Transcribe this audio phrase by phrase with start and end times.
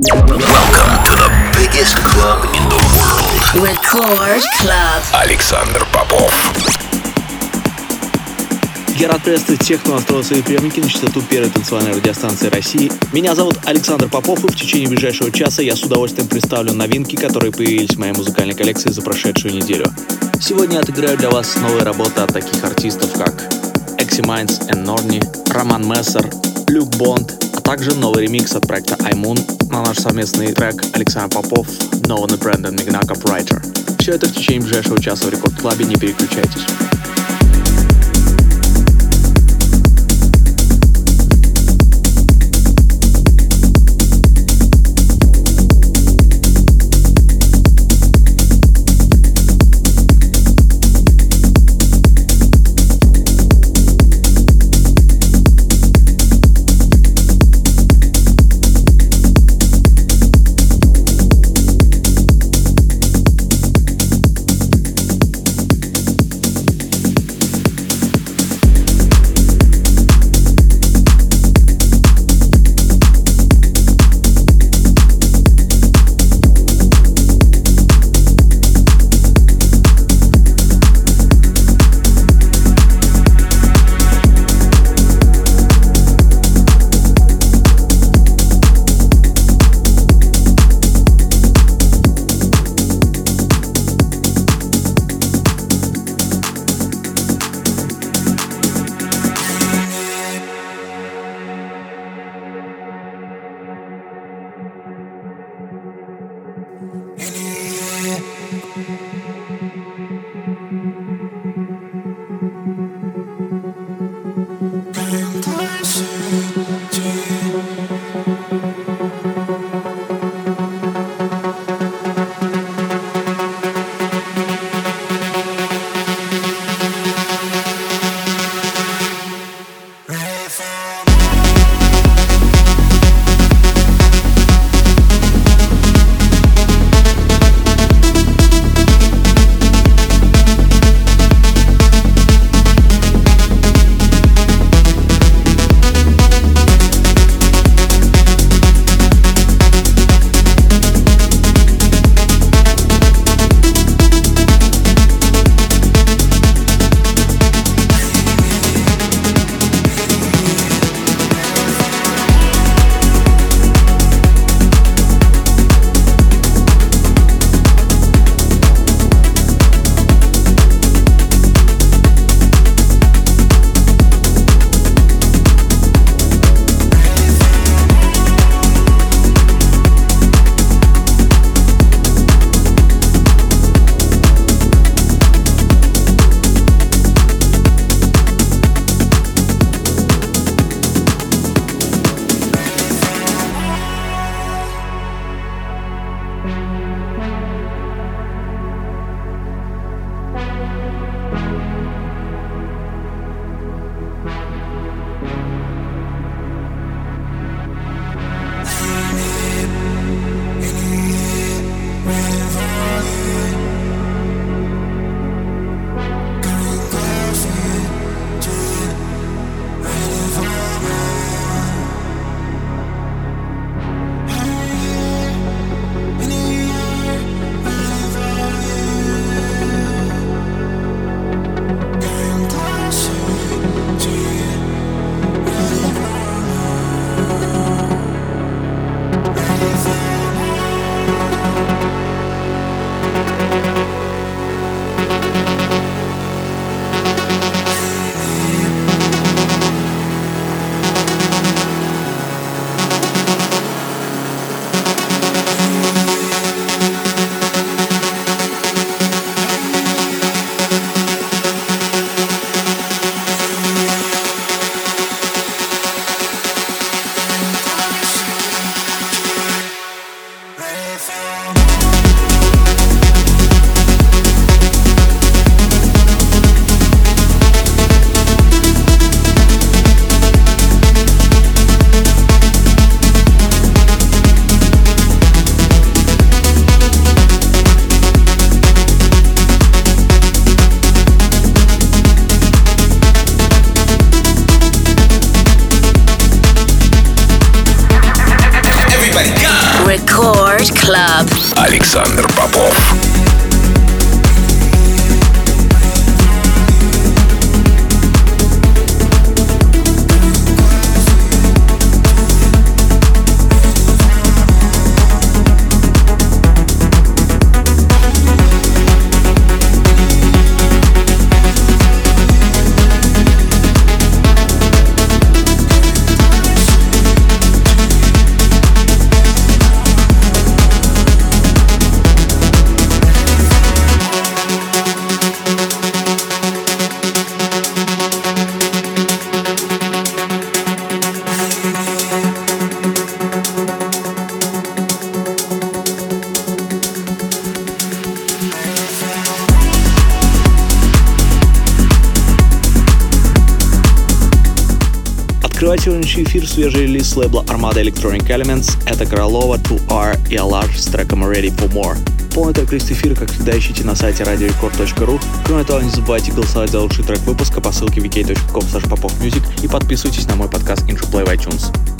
[0.00, 1.28] Welcome to the
[1.58, 3.66] biggest club in the world.
[3.66, 5.02] Record Club.
[5.12, 6.32] Александр Попов.
[8.96, 12.92] Я рад приветствовать всех, кто настроил свои приемники на частоту первой танцевальной радиостанции России.
[13.12, 17.50] Меня зовут Александр Попов, и в течение ближайшего часа я с удовольствием представлю новинки, которые
[17.50, 19.92] появились в моей музыкальной коллекции за прошедшую неделю.
[20.40, 23.34] Сегодня я отыграю для вас новые работы от таких артистов, как
[23.98, 25.20] Exy Minds and Norni,
[25.52, 26.30] Роман Мессер,
[26.68, 31.66] Люк Бонд, а также новый ремикс от проекта iMoon на наш совместный трек Александр Попов,
[32.06, 33.62] Нован и Брэндон Мигнаков Writer.
[33.98, 36.66] Все это в течение ближайшего часа в Рекорд Клабе, не переключайтесь.
[356.58, 361.70] Свежий релиз лейбла Armada Electronic Elements— это Королова, 2R и Alarge с треком Ready for
[361.70, 361.96] More.
[362.34, 365.20] Полный трек-лист эфира, как всегда, ищите на сайте radiorecord.ru.
[365.46, 370.34] Кроме того, не забывайте голосовать за лучший трек выпуска по ссылке popofmusic и подписывайтесь на
[370.34, 371.97] мой подкаст Intro Play в iTunes.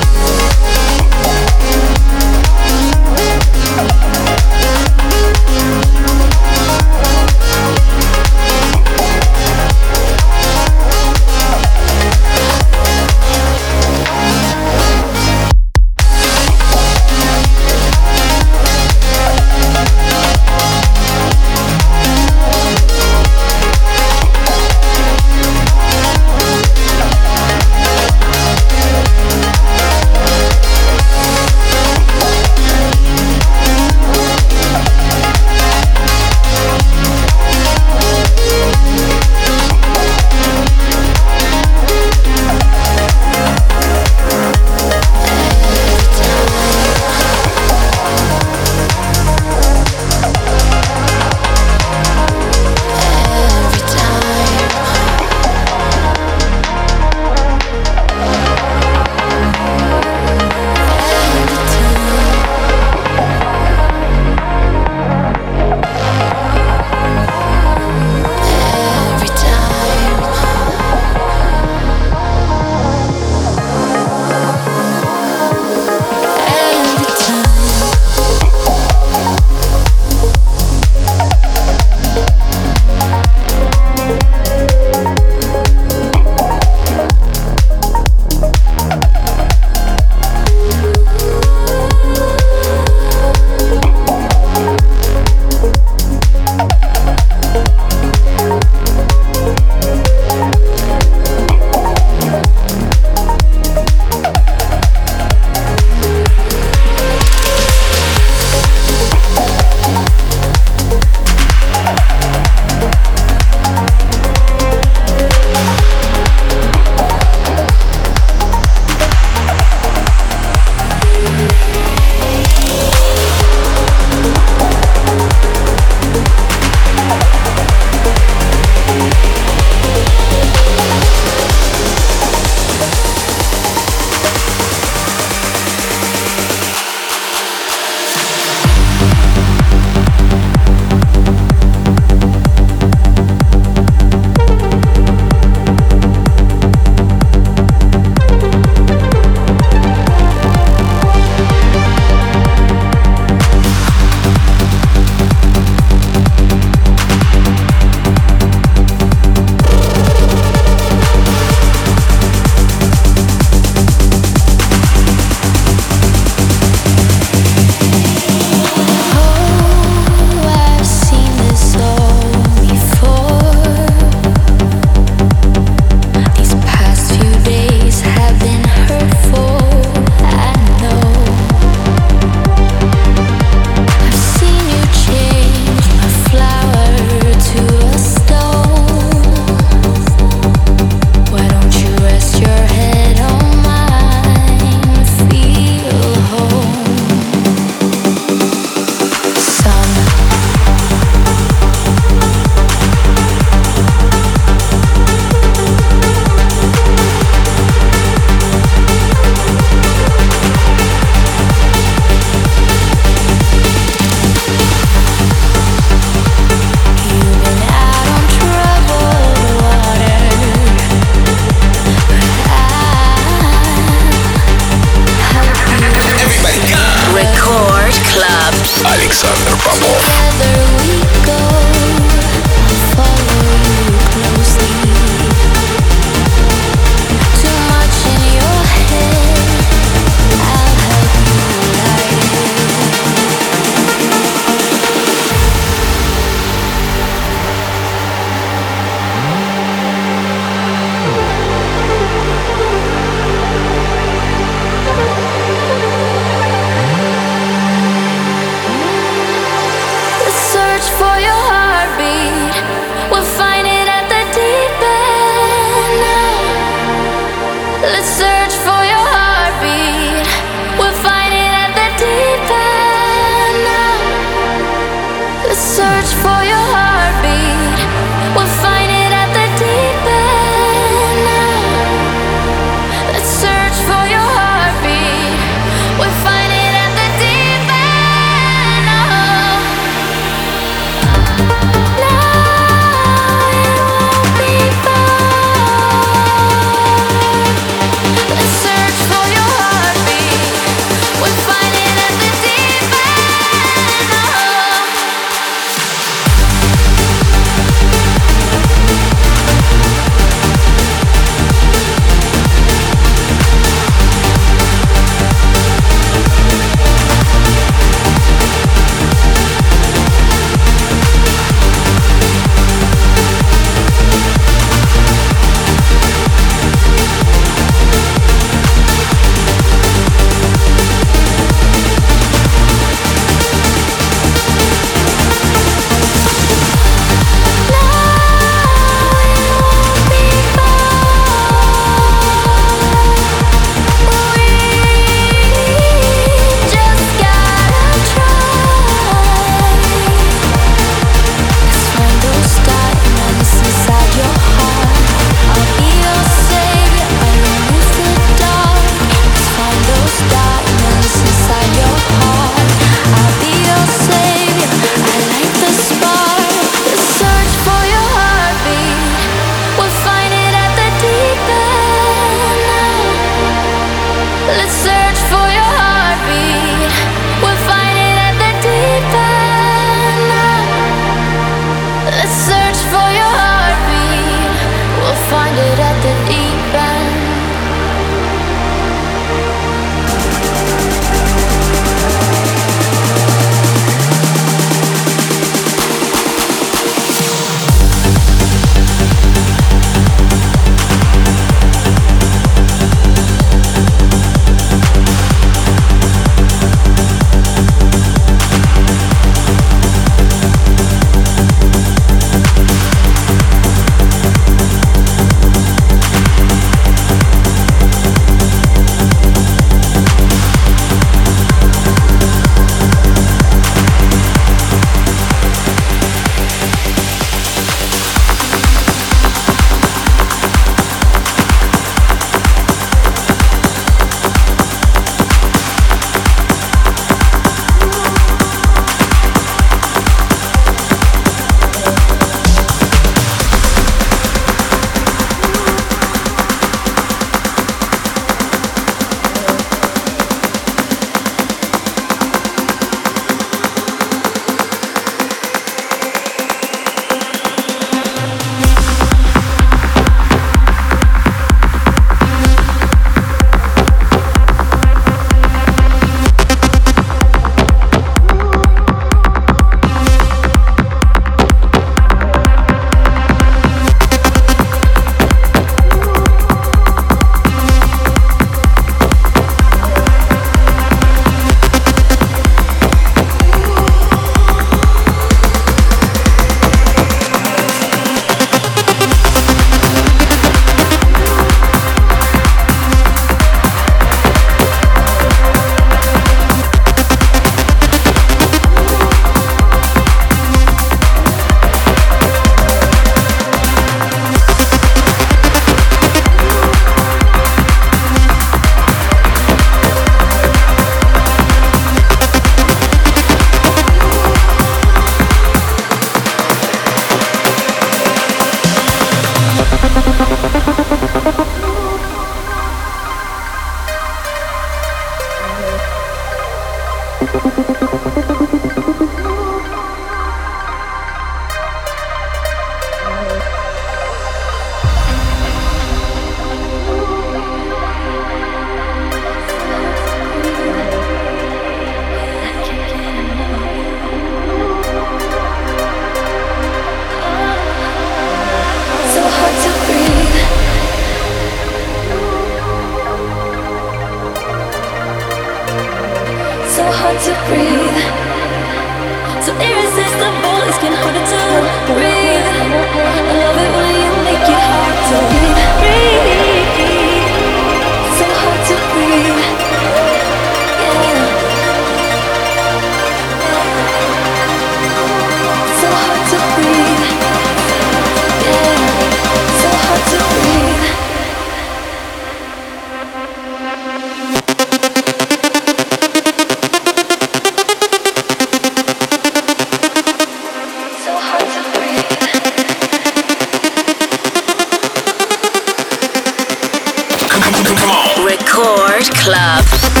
[598.53, 600.00] Record Club.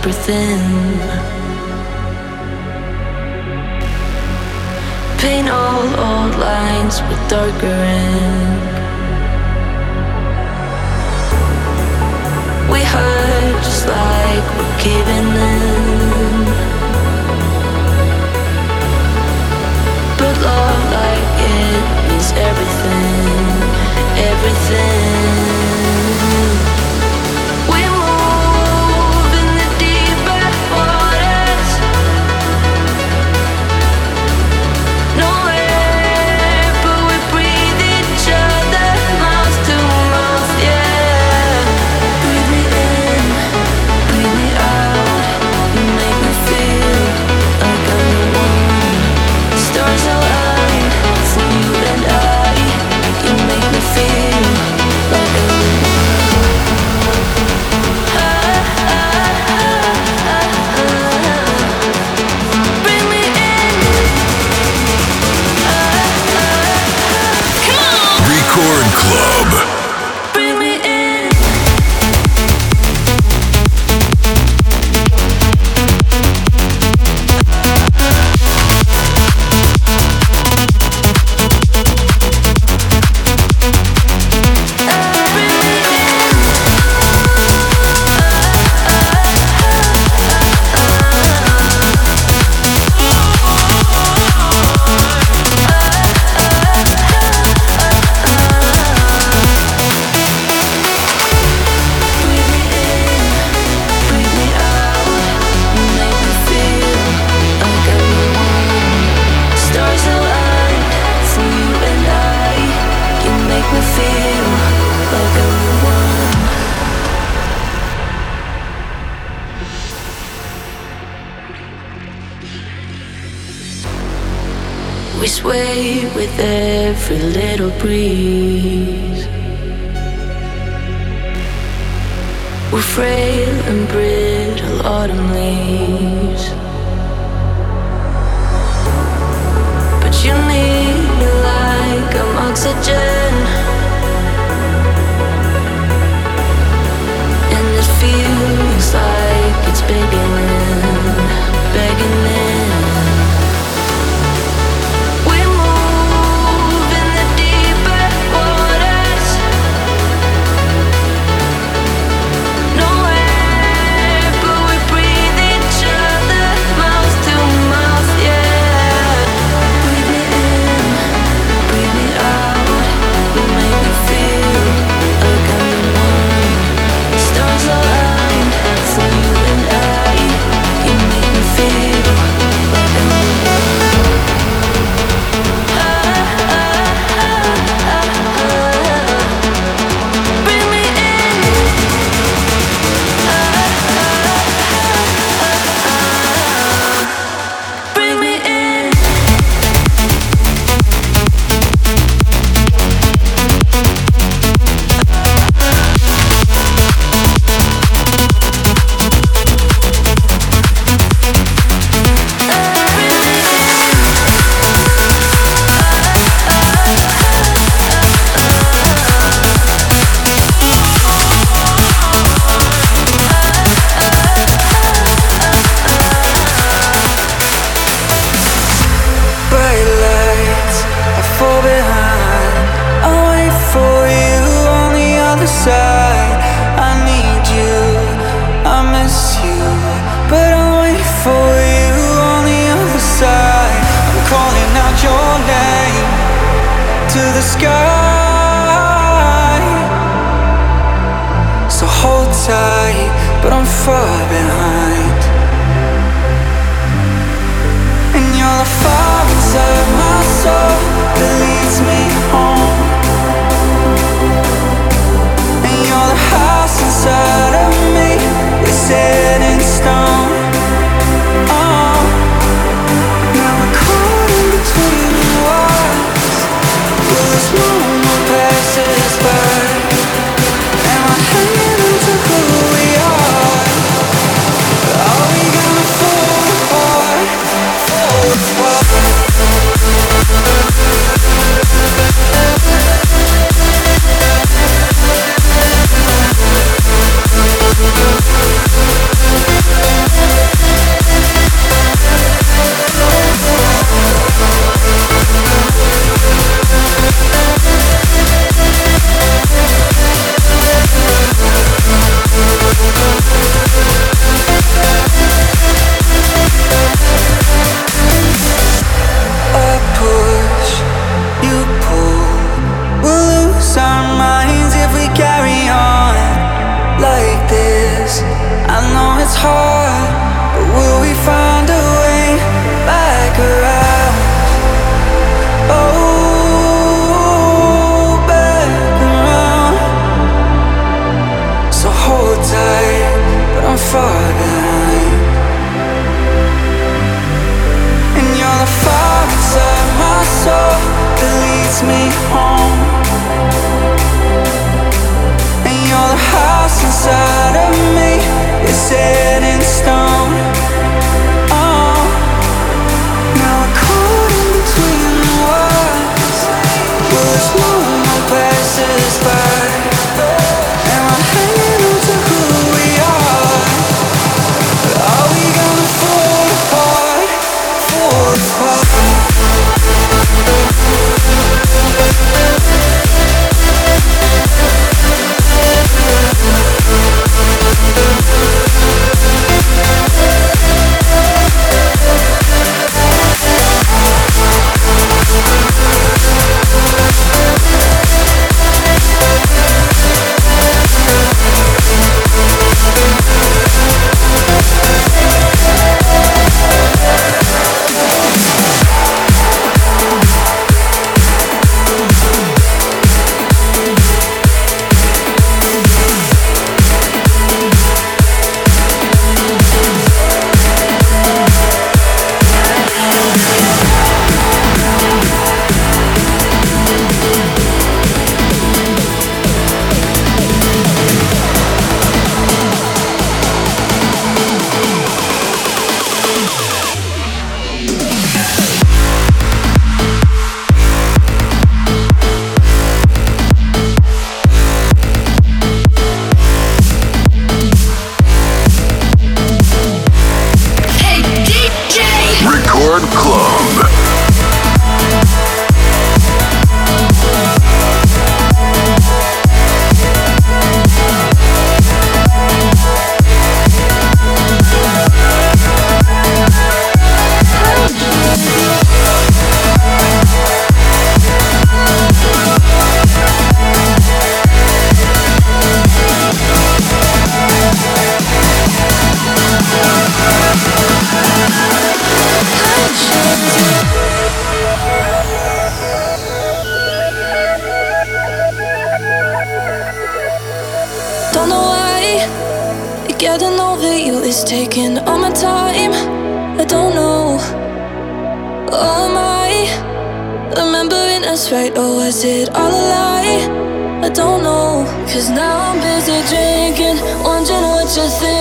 [0.00, 0.47] everything
[247.18, 247.74] to the sky.
[251.68, 253.10] So hold tight,
[253.42, 255.20] but I'm far behind.
[258.16, 260.78] And you're the fire inside my soul
[261.18, 262.00] that leads me
[262.30, 262.47] home.
[358.88, 359.17] said
[501.48, 504.04] was right or was it all a lie?
[504.04, 508.37] I don't know, cause now I'm busy drinking, wondering what you think.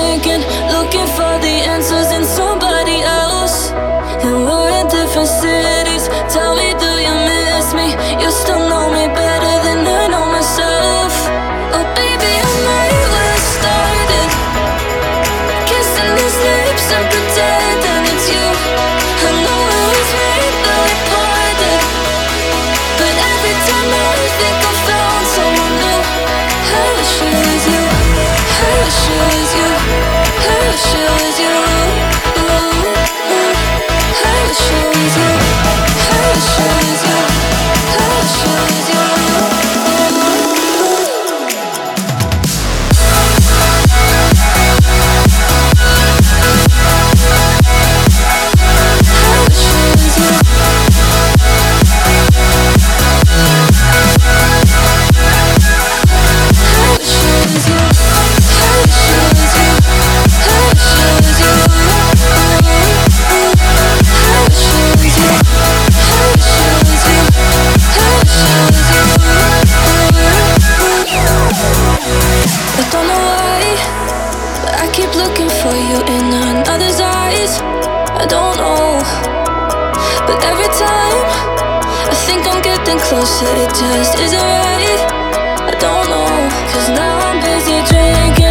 [78.22, 79.00] I don't know.
[80.28, 81.20] But every time
[82.14, 85.02] I think I'm getting closer, it just isn't right.
[85.70, 86.32] I don't know.
[86.72, 88.47] Cause now I'm busy drinking.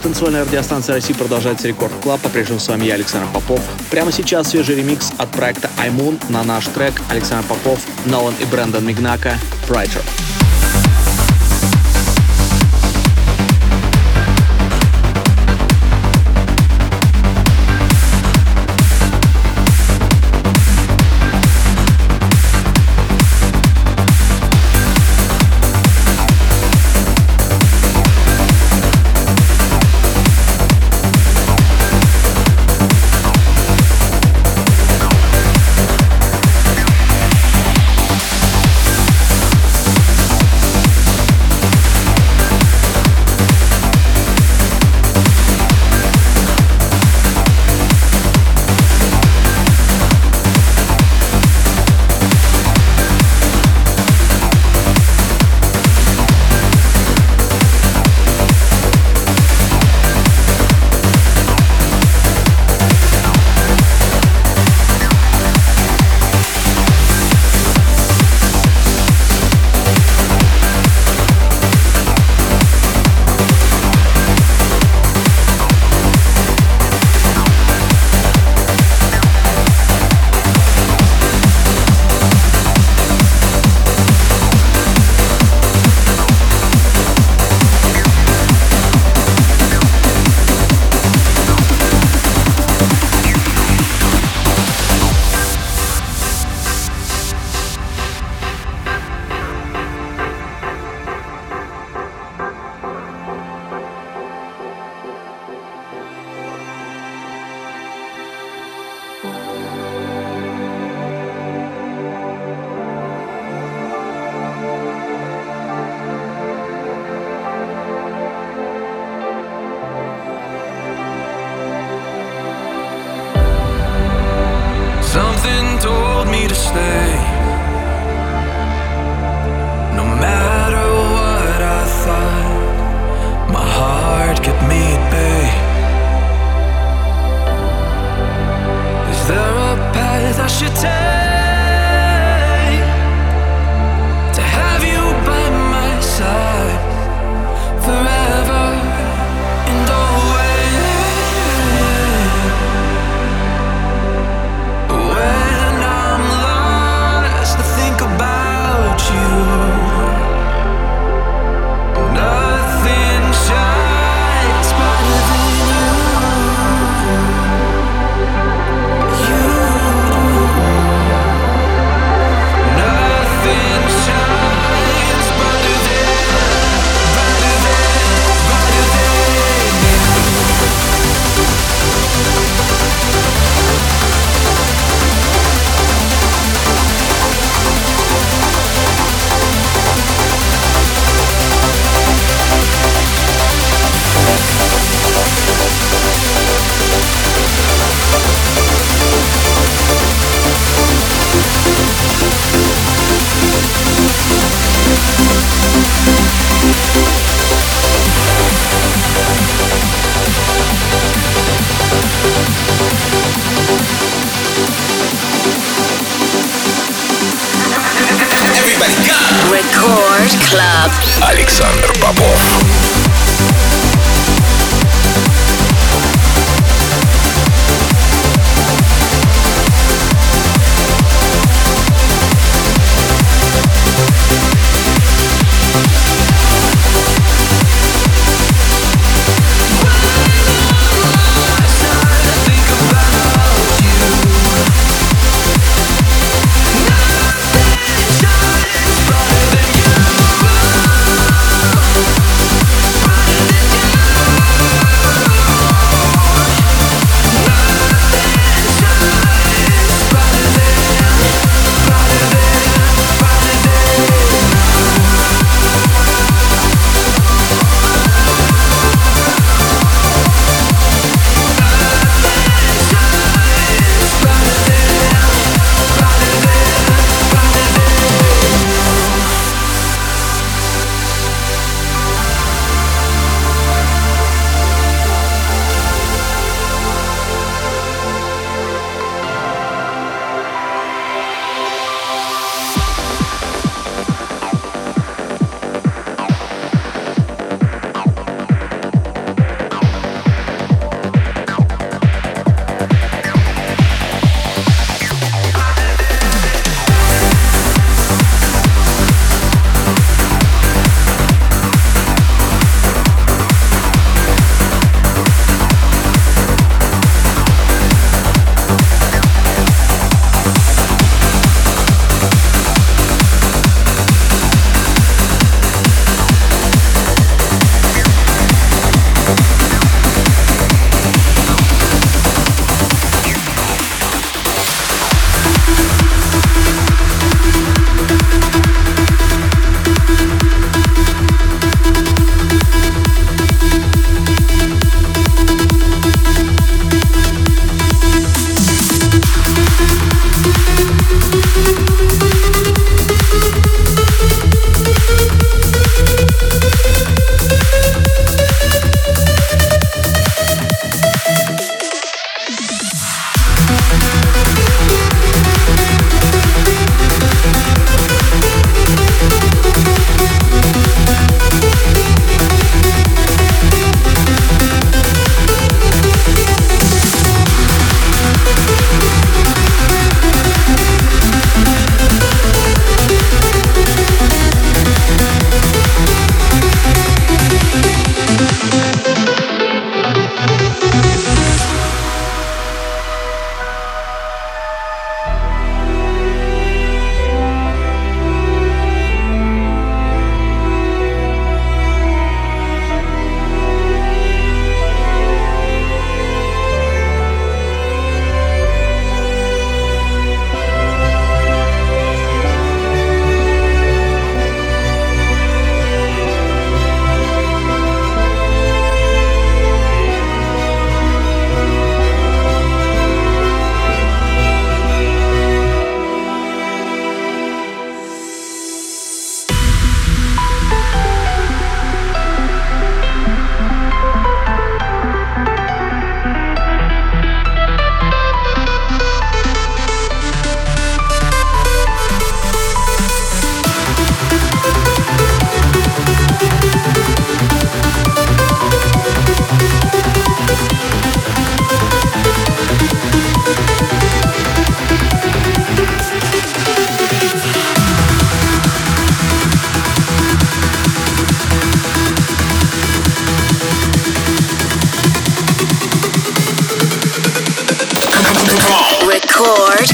[0.00, 2.20] Танцевальная радиостанция России продолжается Record Club.
[2.20, 3.60] По-прежнему с вами я, Александр Попов.
[3.90, 8.86] Прямо сейчас свежий ремикс от проекта iMoon на наш трек Александр Попов, Нолан и Brandon
[8.86, 9.38] Mignacca
[9.68, 10.23] «Brighter».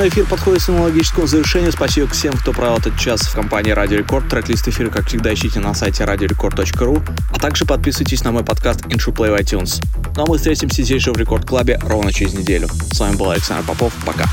[0.00, 1.72] Очередной эфир подходит к своему логическому завершению.
[1.72, 4.26] Спасибо всем, кто провел этот час в компании Радио Рекорд.
[4.30, 9.14] Трек-лист эфира, как всегда, ищите на сайте radiorecord.ru, а также подписывайтесь на мой подкаст Intro
[9.14, 9.84] Play в iTunes.
[10.16, 12.68] Ну а мы встретимся здесь же в Рекорд Клабе ровно через неделю.
[12.92, 13.92] С вами был Александр Попов.
[14.06, 14.24] Пока.